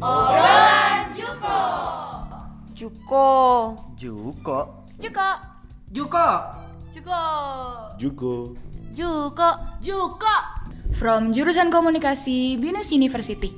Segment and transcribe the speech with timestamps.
[0.00, 1.60] Obrolan Juko.
[2.72, 3.28] Juko.
[4.00, 4.58] Juko.
[4.96, 5.28] Juko.
[5.92, 6.28] Juko.
[6.96, 7.20] Juko.
[8.00, 8.32] Juko.
[8.96, 9.48] Juko.
[9.84, 10.36] Juko.
[10.96, 13.52] From jurusan komunikasi Binus University.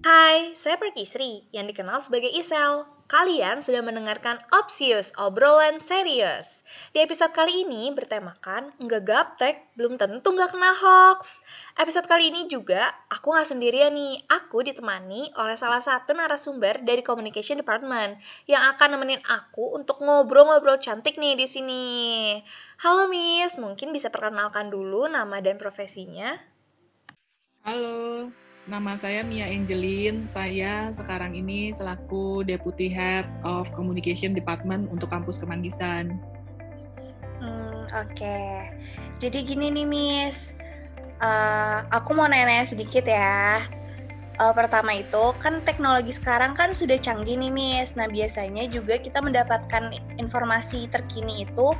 [0.00, 2.88] Hai, saya Perkisri yang dikenal sebagai Isel.
[3.10, 6.62] Kalian sudah mendengarkan Opsius, obrolan serius.
[6.94, 11.42] Di episode kali ini bertemakan nggak gaptek, belum tentu nggak kena hoax.
[11.74, 17.02] Episode kali ini juga aku nggak sendirian nih, aku ditemani oleh salah satu narasumber dari
[17.02, 18.14] Communication Department
[18.46, 21.86] yang akan nemenin aku untuk ngobrol-ngobrol cantik nih di sini.
[22.78, 26.38] Halo Miss, mungkin bisa perkenalkan dulu nama dan profesinya?
[27.66, 28.30] Halo,
[28.70, 30.30] Nama saya Mia Angelin.
[30.30, 36.14] Saya sekarang ini selaku Deputy Head of Communication Department untuk kampus Kemanggisan.
[37.42, 38.70] Hmm, Oke, okay.
[39.18, 40.54] jadi gini nih Miss,
[41.18, 43.66] uh, aku mau nanya-nanya sedikit ya.
[44.38, 47.98] Uh, pertama itu kan teknologi sekarang kan sudah canggih nih Miss.
[47.98, 51.74] Nah biasanya juga kita mendapatkan informasi terkini itu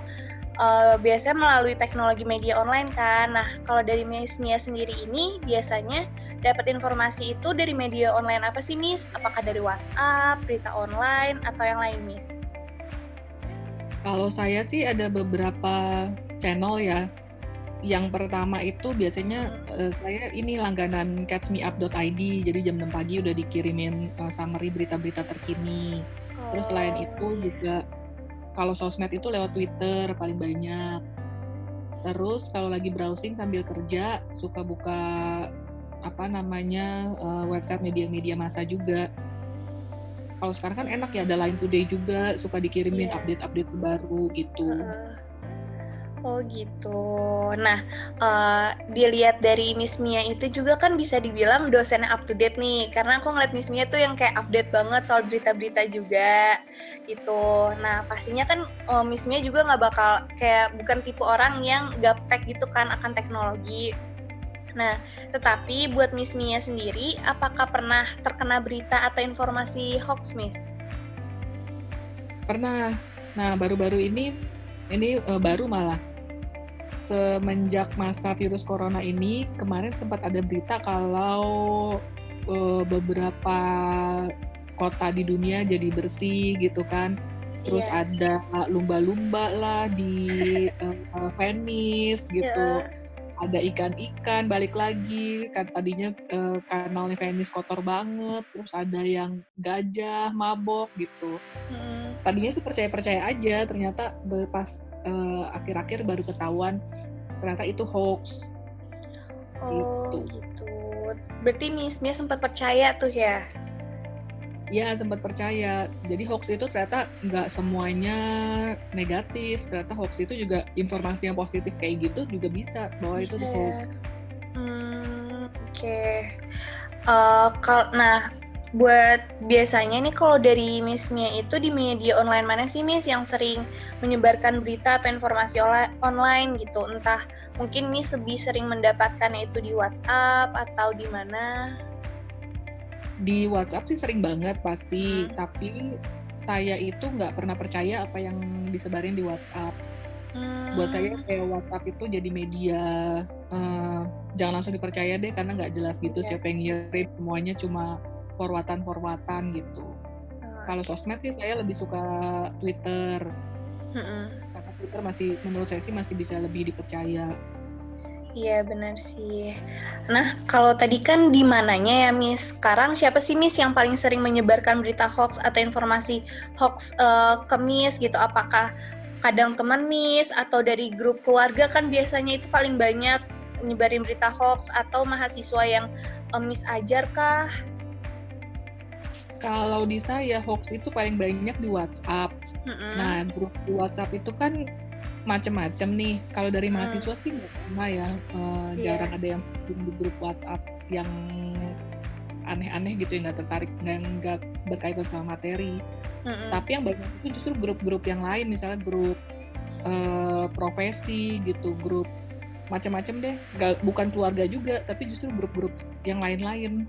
[0.61, 3.33] uh, biasanya melalui teknologi media online kan.
[3.33, 6.05] Nah, kalau dari Miss Mia sendiri ini biasanya
[6.45, 9.09] dapat informasi itu dari media online apa sih Miss?
[9.17, 12.29] Apakah dari WhatsApp, berita online, atau yang lain Miss?
[14.05, 16.09] Kalau saya sih ada beberapa
[16.39, 17.01] channel ya.
[17.81, 24.13] Yang pertama itu biasanya uh, saya ini langganan catchmeup.id, jadi jam 6 pagi udah dikirimin
[24.21, 26.05] uh, summary berita-berita terkini.
[26.37, 26.53] Oh.
[26.53, 27.89] Terus selain itu juga
[28.55, 31.01] kalau sosmed itu lewat Twitter paling banyak.
[32.01, 35.01] Terus kalau lagi browsing sambil kerja suka buka
[36.01, 39.13] apa namanya uh, website media-media masa juga.
[40.41, 43.17] Kalau sekarang kan enak ya ada Line Today juga suka dikirimin yeah.
[43.21, 44.81] update-update terbaru gitu.
[44.81, 45.13] Uh,
[46.21, 47.01] Oh gitu.
[47.57, 47.81] Nah,
[48.21, 52.93] uh, dilihat dari Miss Mia itu juga kan bisa dibilang dosennya up to date nih,
[52.93, 56.61] karena aku ngeliat Miss Mia tuh yang kayak update banget soal berita-berita juga,
[57.09, 57.73] gitu.
[57.81, 62.45] Nah, pastinya kan uh, Miss Mia juga nggak bakal kayak bukan tipe orang yang gaptek
[62.45, 63.97] gitu kan akan teknologi.
[64.77, 65.01] Nah,
[65.33, 70.69] tetapi buat Miss Mia sendiri, apakah pernah terkena berita atau informasi hoax, Miss?
[72.45, 72.93] Pernah.
[73.41, 74.37] Nah, baru-baru ini,
[74.93, 76.10] ini uh, baru malah
[77.11, 81.99] semenjak masa virus corona ini kemarin sempat ada berita kalau
[82.47, 83.59] uh, beberapa
[84.79, 87.19] kota di dunia jadi bersih gitu kan
[87.67, 88.07] terus yeah.
[88.07, 88.33] ada
[88.71, 93.43] lumba-lumba lah di uh, Venice gitu yeah.
[93.43, 100.31] ada ikan-ikan balik lagi kan tadinya uh, kanalnya Venice kotor banget terus ada yang gajah
[100.31, 101.43] mabok gitu
[101.75, 102.23] hmm.
[102.23, 104.15] tadinya sih percaya-percaya aja ternyata
[104.49, 104.71] pas
[105.57, 106.79] akhir-akhir uh, baru ketahuan
[107.41, 108.53] ternyata itu hoax.
[109.61, 109.73] Oh
[110.13, 110.41] gitu.
[110.41, 110.69] gitu.
[111.45, 113.45] Berarti Miss Mia sempat percaya tuh ya?
[114.71, 115.91] Ya sempat percaya.
[116.07, 118.19] Jadi hoax itu ternyata nggak semuanya
[118.95, 119.67] negatif.
[119.67, 123.77] Ternyata hoax itu juga informasi yang positif kayak gitu juga bisa bahwa itu tuh hoax.
[124.55, 125.75] Hmm, Oke.
[125.75, 126.17] Okay.
[127.09, 128.29] Uh, kal nah
[128.71, 129.19] buat
[129.51, 133.67] biasanya nih kalau dari Miss Mia itu di media online mana sih Miss yang sering
[133.99, 135.59] menyebarkan berita atau informasi
[136.07, 137.27] online gitu entah
[137.59, 141.75] mungkin Miss lebih sering mendapatkan itu di WhatsApp atau di mana
[143.27, 145.35] di WhatsApp sih sering banget pasti hmm.
[145.35, 145.99] tapi
[146.47, 148.39] saya itu nggak pernah percaya apa yang
[148.71, 149.75] disebarin di WhatsApp
[150.39, 150.79] hmm.
[150.79, 152.83] buat saya kayak WhatsApp itu jadi media
[153.51, 154.07] uh,
[154.39, 156.29] jangan langsung dipercaya deh karena nggak jelas gitu yeah.
[156.33, 157.99] siapa yang ngirim semuanya cuma
[158.41, 159.85] forwatan-forwatan gitu.
[160.65, 162.01] Kalau sosmed sih saya lebih suka
[162.65, 163.21] Twitter.
[164.57, 167.37] Karena Twitter masih menurut saya sih masih bisa lebih dipercaya.
[168.31, 169.59] Iya benar sih.
[170.07, 172.55] Nah kalau tadi kan di mananya ya Miss.
[172.55, 176.23] Sekarang siapa sih Miss yang paling sering menyebarkan berita hoax atau informasi
[176.55, 178.15] hoax uh, ke Miss gitu?
[178.15, 178.71] Apakah
[179.21, 183.19] kadang teman Miss atau dari grup keluarga kan biasanya itu paling banyak
[183.67, 185.91] nyebarin berita hoax atau mahasiswa yang
[186.31, 187.51] uh, Miss ajar kah?
[189.41, 192.31] Kalau di saya hoax itu paling banyak di WhatsApp.
[192.69, 192.93] Mm-hmm.
[193.01, 194.69] Nah grup di WhatsApp itu kan
[195.25, 196.15] macam-macam nih.
[196.37, 197.21] Kalau dari mahasiswa mm.
[197.21, 199.01] sih nggak pernah ya, uh, eh, yeah.
[199.01, 200.61] jarang ada yang di grup WhatsApp
[200.93, 201.09] yang
[202.45, 205.81] aneh-aneh gitu yang nggak tertarik nggak berkaitan sama materi.
[206.21, 206.49] Mm-hmm.
[206.53, 209.17] Tapi yang banyak itu justru grup-grup yang lain, misalnya grup
[209.89, 212.05] uh, profesi gitu, grup
[212.69, 213.37] macam-macam deh.
[213.57, 215.73] Gak, bukan keluarga juga, tapi justru grup-grup
[216.05, 216.87] yang lain-lain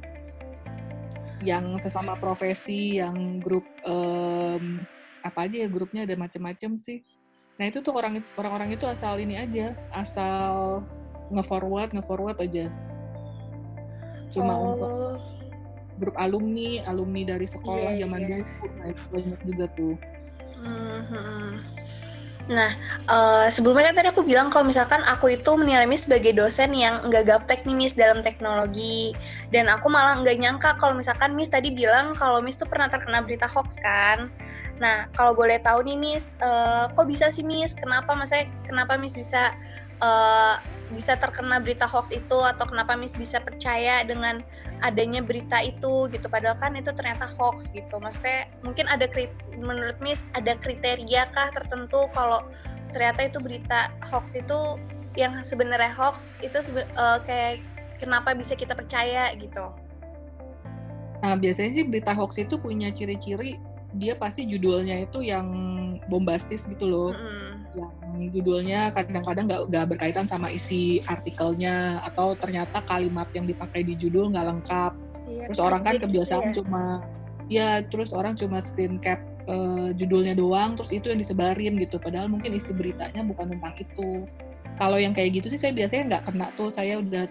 [1.42, 4.82] yang sesama profesi, yang grup um,
[5.22, 7.02] apa aja ya grupnya ada macam-macam sih.
[7.58, 10.82] Nah itu tuh orang orang-orang itu asal ini aja, asal
[11.32, 12.70] nge-forward nge-forward aja.
[14.32, 14.64] cuma oh.
[14.72, 14.92] untuk
[16.00, 18.30] grup alumni alumni dari sekolah yeah, zaman yeah.
[18.42, 19.96] dulu nah banyak juga tuh
[20.58, 21.52] hmm.
[22.50, 22.74] Nah,
[23.06, 27.06] uh, sebelumnya kan tadi aku bilang kalau misalkan aku itu menilai Miss sebagai dosen yang
[27.06, 29.14] nggak gaptek nih Miss dalam teknologi.
[29.54, 33.22] Dan aku malah nggak nyangka kalau misalkan Miss tadi bilang kalau Miss tuh pernah terkena
[33.22, 34.32] berita hoax kan.
[34.82, 37.78] Nah, kalau boleh tahu nih Miss, uh, kok bisa sih Miss?
[37.78, 39.54] Kenapa maksudnya kenapa Miss bisa
[40.02, 40.58] uh,
[40.92, 44.44] bisa terkena berita hoax itu atau kenapa Miss bisa percaya dengan
[44.84, 49.08] adanya berita itu gitu padahal kan itu ternyata hoax gitu maksudnya mungkin ada
[49.56, 52.44] menurut Miss ada kriteria kah tertentu kalau
[52.92, 54.76] ternyata itu berita hoax itu
[55.16, 56.60] yang sebenarnya hoax itu
[57.00, 57.64] uh, kayak
[58.04, 59.72] kenapa bisa kita percaya gitu
[61.22, 63.62] Nah, biasanya sih berita hoax itu punya ciri-ciri
[63.94, 65.48] dia pasti judulnya itu yang
[66.10, 67.12] bombastis gitu loh.
[67.14, 67.41] Mm -hmm.
[67.76, 73.96] Yang judulnya kadang-kadang nggak -kadang berkaitan sama isi artikelnya atau ternyata kalimat yang dipakai di
[73.96, 74.94] judul nggak lengkap.
[75.32, 76.54] Iya, terus orang kan kebiasaan ya.
[76.60, 76.84] cuma
[77.52, 82.28] ya terus orang cuma screen cap uh, judulnya doang terus itu yang disebarin gitu padahal
[82.28, 84.28] mungkin isi beritanya bukan tentang itu.
[84.80, 87.30] Kalau yang kayak gitu sih saya biasanya nggak kena tuh saya udah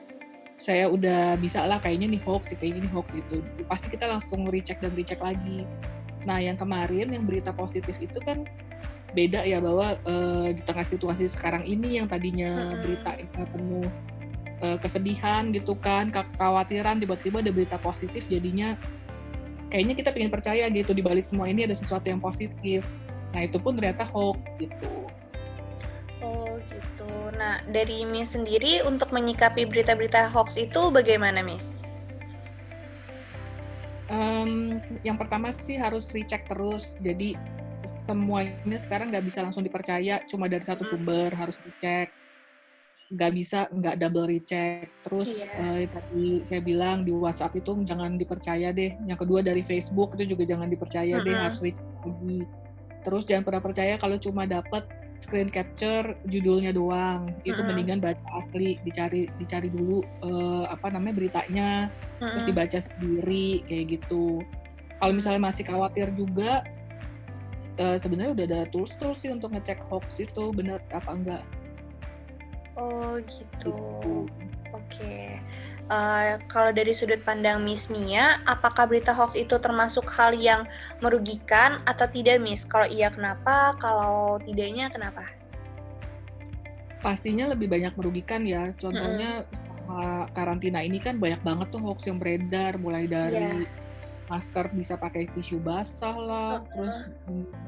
[0.60, 4.76] saya udah bisa lah kayaknya nih hoax kayak gini hoax itu pasti kita langsung recheck
[4.84, 5.64] dan recheck lagi
[6.28, 8.44] Nah, yang kemarin yang berita positif itu kan
[9.11, 12.81] beda ya bahwa uh, di tengah situasi sekarang ini yang tadinya hmm.
[12.84, 13.11] berita
[13.43, 13.87] uh, penuh
[14.62, 18.78] uh, kesedihan gitu kan, kekhawatiran tiba-tiba ada berita positif jadinya
[19.70, 22.84] kayaknya kita pengen percaya gitu di balik semua ini ada sesuatu yang positif.
[23.31, 24.90] Nah, itu pun ternyata hoax gitu.
[26.20, 27.11] Oh, gitu.
[27.38, 31.78] Nah, dari Miss sendiri untuk menyikapi berita-berita hoax itu bagaimana, Miss?
[34.10, 36.98] Um, yang pertama sih harus recheck terus.
[36.98, 37.38] Jadi
[38.04, 40.90] semuanya sekarang nggak bisa langsung dipercaya cuma dari satu hmm.
[40.90, 42.10] sumber, harus dicek.
[43.10, 44.90] Nggak bisa nggak double recheck.
[45.06, 45.86] Terus yeah.
[45.86, 45.86] Iya.
[45.86, 48.98] uh, tadi saya bilang di WhatsApp itu jangan dipercaya deh.
[49.06, 51.26] Yang kedua dari Facebook itu juga jangan dipercaya -hmm.
[51.26, 52.38] deh, harus recheck lagi.
[53.00, 57.69] Terus jangan pernah percaya kalau cuma dapat screen capture judulnya doang itu hmm.
[57.69, 61.69] mendingan baca asli dicari dicari dulu uh, apa namanya beritanya
[62.19, 62.34] hmm.
[62.34, 64.40] terus dibaca sendiri kayak gitu
[65.00, 66.64] kalau misalnya masih khawatir juga
[67.81, 71.43] uh, sebenarnya udah ada tools tools sih untuk ngecek hoax itu benar apa enggak
[72.81, 74.17] oh gitu, gitu.
[74.72, 75.40] oke okay.
[75.90, 80.62] Uh, kalau dari sudut pandang Miss Mia, apakah berita hoax itu termasuk hal yang
[81.02, 82.62] merugikan atau tidak, Miss?
[82.62, 83.75] Kalau iya, kenapa?
[83.82, 85.26] Kalau tidaknya, kenapa?
[87.02, 88.70] Pastinya lebih banyak merugikan ya.
[88.78, 89.42] Contohnya
[89.90, 90.31] -hmm.
[90.31, 93.81] karantina ini kan banyak banget tuh hoax yang beredar, mulai dari yeah
[94.31, 96.70] masker bisa pakai tisu basah lah, uh -huh.
[96.70, 96.98] terus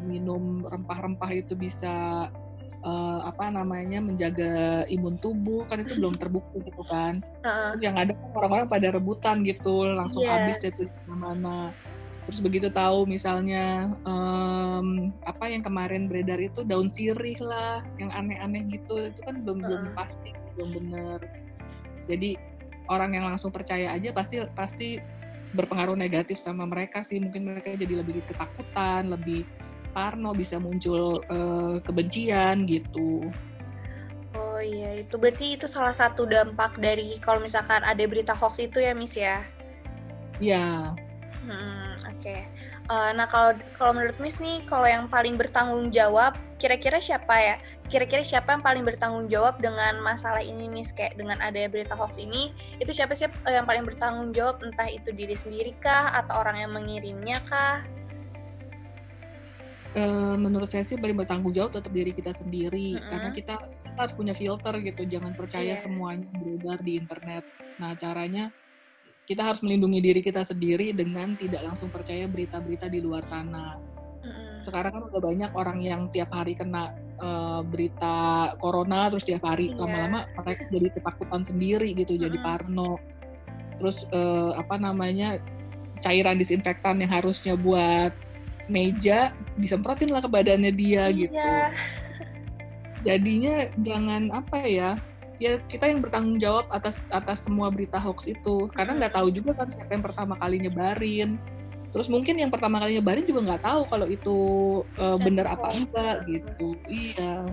[0.07, 2.31] minum rempah-rempah itu bisa
[2.83, 7.75] uh, apa namanya menjaga imun tubuh kan itu belum terbukti gitu kan uh.
[7.79, 10.47] yang ada kan orang-orang pada rebutan gitu langsung yeah.
[10.47, 11.71] habis deh tuh mana
[12.23, 18.63] terus begitu tahu misalnya um, apa yang kemarin beredar itu daun sirih lah yang aneh-aneh
[18.71, 19.67] gitu itu kan belum uh.
[19.67, 21.19] belum pasti belum benar
[22.07, 22.39] jadi
[22.91, 24.89] orang yang langsung percaya aja pasti pasti
[25.53, 29.45] berpengaruh negatif sama mereka sih mungkin mereka jadi lebih ketakutan lebih
[29.93, 33.29] Parno bisa muncul uh, kebencian gitu.
[34.33, 38.81] Oh iya, itu berarti itu salah satu dampak dari kalau misalkan ada berita hoax itu
[38.81, 39.45] ya, Miss ya?
[40.41, 40.97] Iya.
[41.45, 42.23] Hmm, oke.
[42.23, 42.41] Okay.
[42.91, 47.35] Uh, eh, nah kalau kalau menurut Miss nih, kalau yang paling bertanggung jawab, kira-kira siapa
[47.35, 47.57] ya?
[47.93, 50.95] Kira-kira siapa yang paling bertanggung jawab dengan masalah ini, Miss?
[50.95, 54.63] Kayak dengan ada berita hoax ini, itu siapa sih uh, yang paling bertanggung jawab?
[54.65, 57.85] Entah itu diri sendiri kah, atau orang yang mengirimnya kah?
[59.97, 63.09] Uh, menurut saya sih paling bertanggung jawab tetap diri kita sendiri mm-hmm.
[63.09, 65.81] karena kita, kita harus punya filter gitu jangan percaya yeah.
[65.81, 67.45] semuanya beredar di internet
[67.77, 68.53] nah caranya
[69.23, 74.65] kita harus melindungi diri kita sendiri dengan tidak langsung percaya berita-berita di luar sana mm-hmm.
[74.67, 79.73] sekarang kan udah banyak orang yang tiap hari kena uh, berita corona terus tiap hari
[79.73, 79.79] yeah.
[79.79, 82.27] lama-lama mereka jadi ketakutan sendiri gitu mm-hmm.
[82.29, 82.93] jadi parno
[83.81, 85.43] terus uh, apa namanya
[86.03, 88.11] cairan disinfektan yang harusnya buat
[88.71, 91.17] meja disemprotin lah ke badannya dia iya.
[91.27, 91.49] gitu.
[93.03, 94.91] Jadinya jangan apa ya
[95.43, 98.71] ya kita yang bertanggung jawab atas atas semua berita hoax itu.
[98.75, 101.41] Karena nggak tahu juga kan siapa yang pertama kali nyebarin.
[101.93, 104.39] Terus mungkin yang pertama kali nyebarin juga nggak tahu kalau itu
[104.97, 106.79] uh, benar apa enggak gitu.
[106.87, 107.51] Iya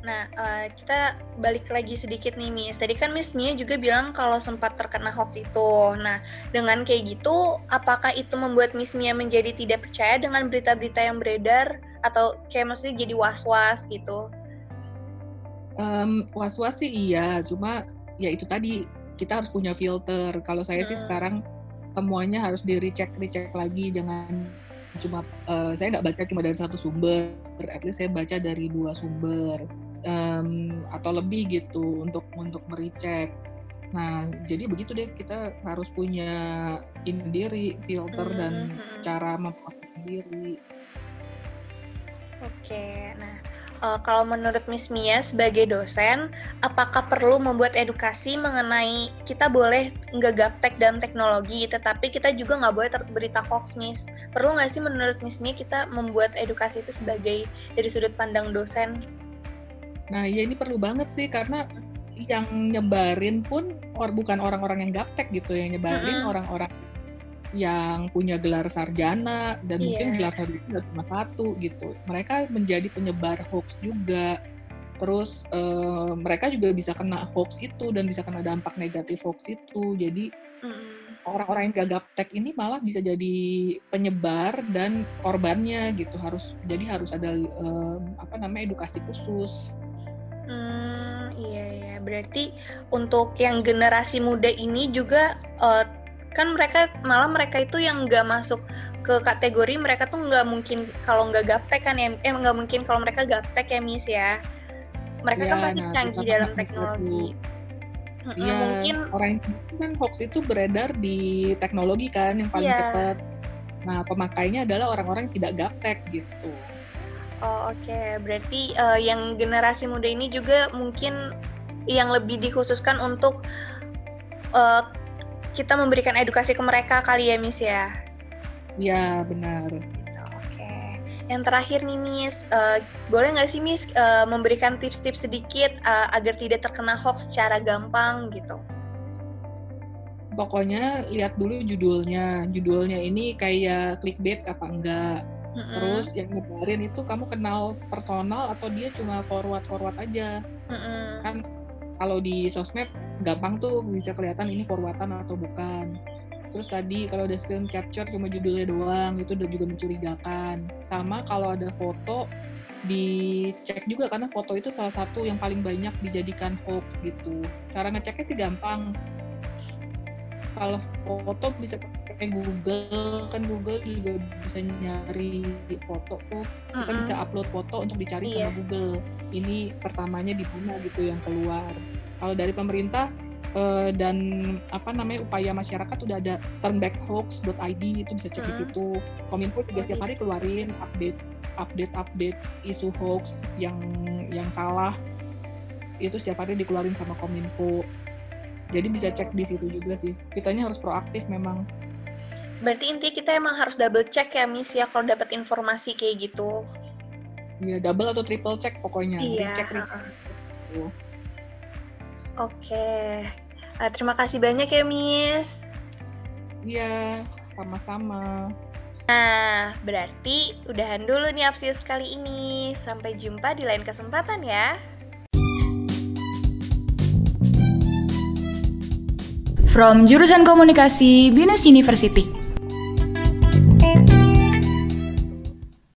[0.00, 1.12] Nah, uh, kita
[1.44, 2.80] balik lagi sedikit nih, Miss.
[2.80, 5.92] Tadi kan Miss Mia juga bilang kalau sempat terkena hoax itu.
[6.00, 6.24] Nah,
[6.56, 11.76] dengan kayak gitu, apakah itu membuat Miss Mia menjadi tidak percaya dengan berita-berita yang beredar?
[12.00, 14.32] Atau kayak maksudnya jadi was-was gitu?
[15.76, 17.84] Um, was-was sih iya, cuma
[18.16, 18.88] ya itu tadi
[19.20, 20.32] kita harus punya filter.
[20.48, 21.04] Kalau saya sih Hmm.
[21.04, 21.34] sekarang
[21.92, 24.48] semuanya harus di recheck recheck lagi, jangan
[24.98, 27.36] cuma eh, saya nggak baca cuma dari satu sumber,
[27.68, 29.62] at least saya baca dari dua sumber
[30.04, 33.32] em, atau lebih gitu untuk untuk merecek.
[33.90, 36.30] Nah jadi begitu deh kita harus punya
[37.04, 39.00] ini diri filter dan Hmm, hmm.
[39.02, 40.60] cara memproses sendiri.
[42.40, 43.36] Oke, nah
[43.84, 46.32] eh, kalau menurut Miss Mia sebagai dosen,
[46.64, 52.74] apakah perlu membuat edukasi mengenai kita boleh nggak gaptek dalam teknologi, tetapi kita juga nggak
[52.76, 54.08] boleh berita hoax, Miss?
[54.32, 57.44] Perlu nggak sih menurut Miss Mia kita membuat edukasi itu sebagai
[57.76, 58.96] dari sudut pandang dosen?
[60.10, 61.66] Nah, ya ini perlu banget sih karena
[62.20, 66.68] yang nyebarin pun or, bukan orang-orang yang gaptek gitu, yang nyebarin orang-orang
[67.50, 70.16] yang punya gelar sarjana dan mungkin Iya.
[70.22, 71.88] gelar sarjana nggak cuma satu gitu.
[72.06, 74.38] Mereka menjadi penyebar hoax juga.
[75.00, 79.96] Terus eh, mereka juga bisa kena hoax itu dan bisa kena dampak negatif hoax itu.
[79.96, 80.30] Jadi
[81.24, 83.36] orang-orang yang gak gaptek ini malah bisa jadi
[83.88, 86.20] penyebar dan korbannya gitu.
[86.20, 89.72] Harus jadi harus ada eh, apa namanya edukasi khusus.
[90.50, 91.94] Hmm, iya ya.
[92.02, 92.50] Berarti
[92.90, 95.86] untuk yang generasi muda ini juga eh,
[96.34, 98.58] kan mereka malah mereka itu yang nggak masuk
[99.06, 103.00] ke kategori mereka tuh nggak mungkin kalau nggak gaptek kan ya eh nggak mungkin kalau
[103.02, 104.42] mereka gaptek ya Miss ya.
[105.22, 107.24] Mereka kan Iya, pasti nah, canggih dalam teknologi.
[108.36, 109.40] Iya, Mungkin orang yang
[109.80, 112.78] kan hoax itu beredar di teknologi kan yang paling Iya.
[112.84, 113.16] cepat.
[113.80, 116.52] Nah, pemakainya adalah orang-orang yang tidak gaptek gitu.
[117.40, 121.32] Oh oke, berarti eh, yang generasi muda ini juga mungkin
[121.88, 123.40] yang lebih dikhususkan untuk
[124.52, 124.82] eh,
[125.56, 127.88] kita memberikan edukasi ke mereka kali ya Miss ya.
[128.76, 129.72] Iya, benar.
[129.72, 131.00] Gitu, Oke,
[131.32, 136.36] yang terakhir nih Miss, eh, boleh nggak sih Miss eh, memberikan tips-tips sedikit eh, agar
[136.36, 138.60] tidak terkena hoax secara gampang gitu?
[140.36, 142.46] Pokoknya lihat dulu judulnya.
[142.52, 145.20] Judulnya ini kayak clickbait apa enggak.
[145.50, 150.44] Mm-mm, Terus yang nyebarin itu kamu kenal personal atau dia cuma forward-forward aja.
[150.70, 151.22] mm-mm.
[151.26, 151.36] Kan
[151.98, 152.88] kalau di sosmed
[153.26, 155.98] gampang tuh bisa kelihatan ini forwardan atau bukan.
[156.50, 160.66] Terus tadi kalau ada screen capture cuma judulnya doang itu udah juga mencurigakan.
[160.90, 162.26] Sama kalau ada foto
[162.88, 167.44] dicek juga karena foto itu salah satu yang paling banyak dijadikan hoax gitu.
[167.76, 168.96] Cara ngeceknya sih gampang.
[170.56, 171.76] Kalau foto bisa
[172.20, 175.40] pakai Google, kan Google juga bisa nyari
[175.88, 176.44] foto tuh.
[176.68, 177.00] Kita Mm-mm.
[177.00, 178.52] bisa upload foto untuk dicari Iya.
[178.52, 179.00] sama Google.
[179.32, 181.72] Ini pertamanya di mana gitu yang keluar.
[182.20, 183.08] Kalau dari pemerintah
[183.50, 184.20] eh, dan
[184.68, 188.60] apa namanya upaya masyarakat udah ada turnbackhoax.id itu bisa cek di Mm.
[188.62, 188.86] situ.
[189.26, 191.16] Kominfo juga setiap hari keluarin update
[191.56, 193.74] update update isu hoax yang
[194.28, 194.92] yang salah
[195.98, 197.80] itu setiap hari dikeluarin sama Kominfo.
[198.70, 200.12] Jadi bisa cek di situ juga sih.
[200.30, 201.64] Kitanya harus proaktif memang.
[202.60, 206.64] Berarti intinya kita emang harus double check ya Miss ya kalau dapat informasi kayak gitu.
[207.60, 209.20] Ya double atau triple check pokoknya.
[209.20, 209.98] Iya, Dicek ha-ha.
[210.04, 210.84] gitu.
[212.40, 213.24] Oke,
[213.80, 215.64] Ah, terima kasih banyak ya Miss.
[216.60, 217.24] Iya,
[217.56, 218.52] sama-sama.
[219.08, 222.76] Nah, berarti udahan dulu nih Apsius kali ini.
[222.76, 224.76] Sampai jumpa di lain kesempatan ya.
[229.72, 232.39] From Jurusan Komunikasi Binus University.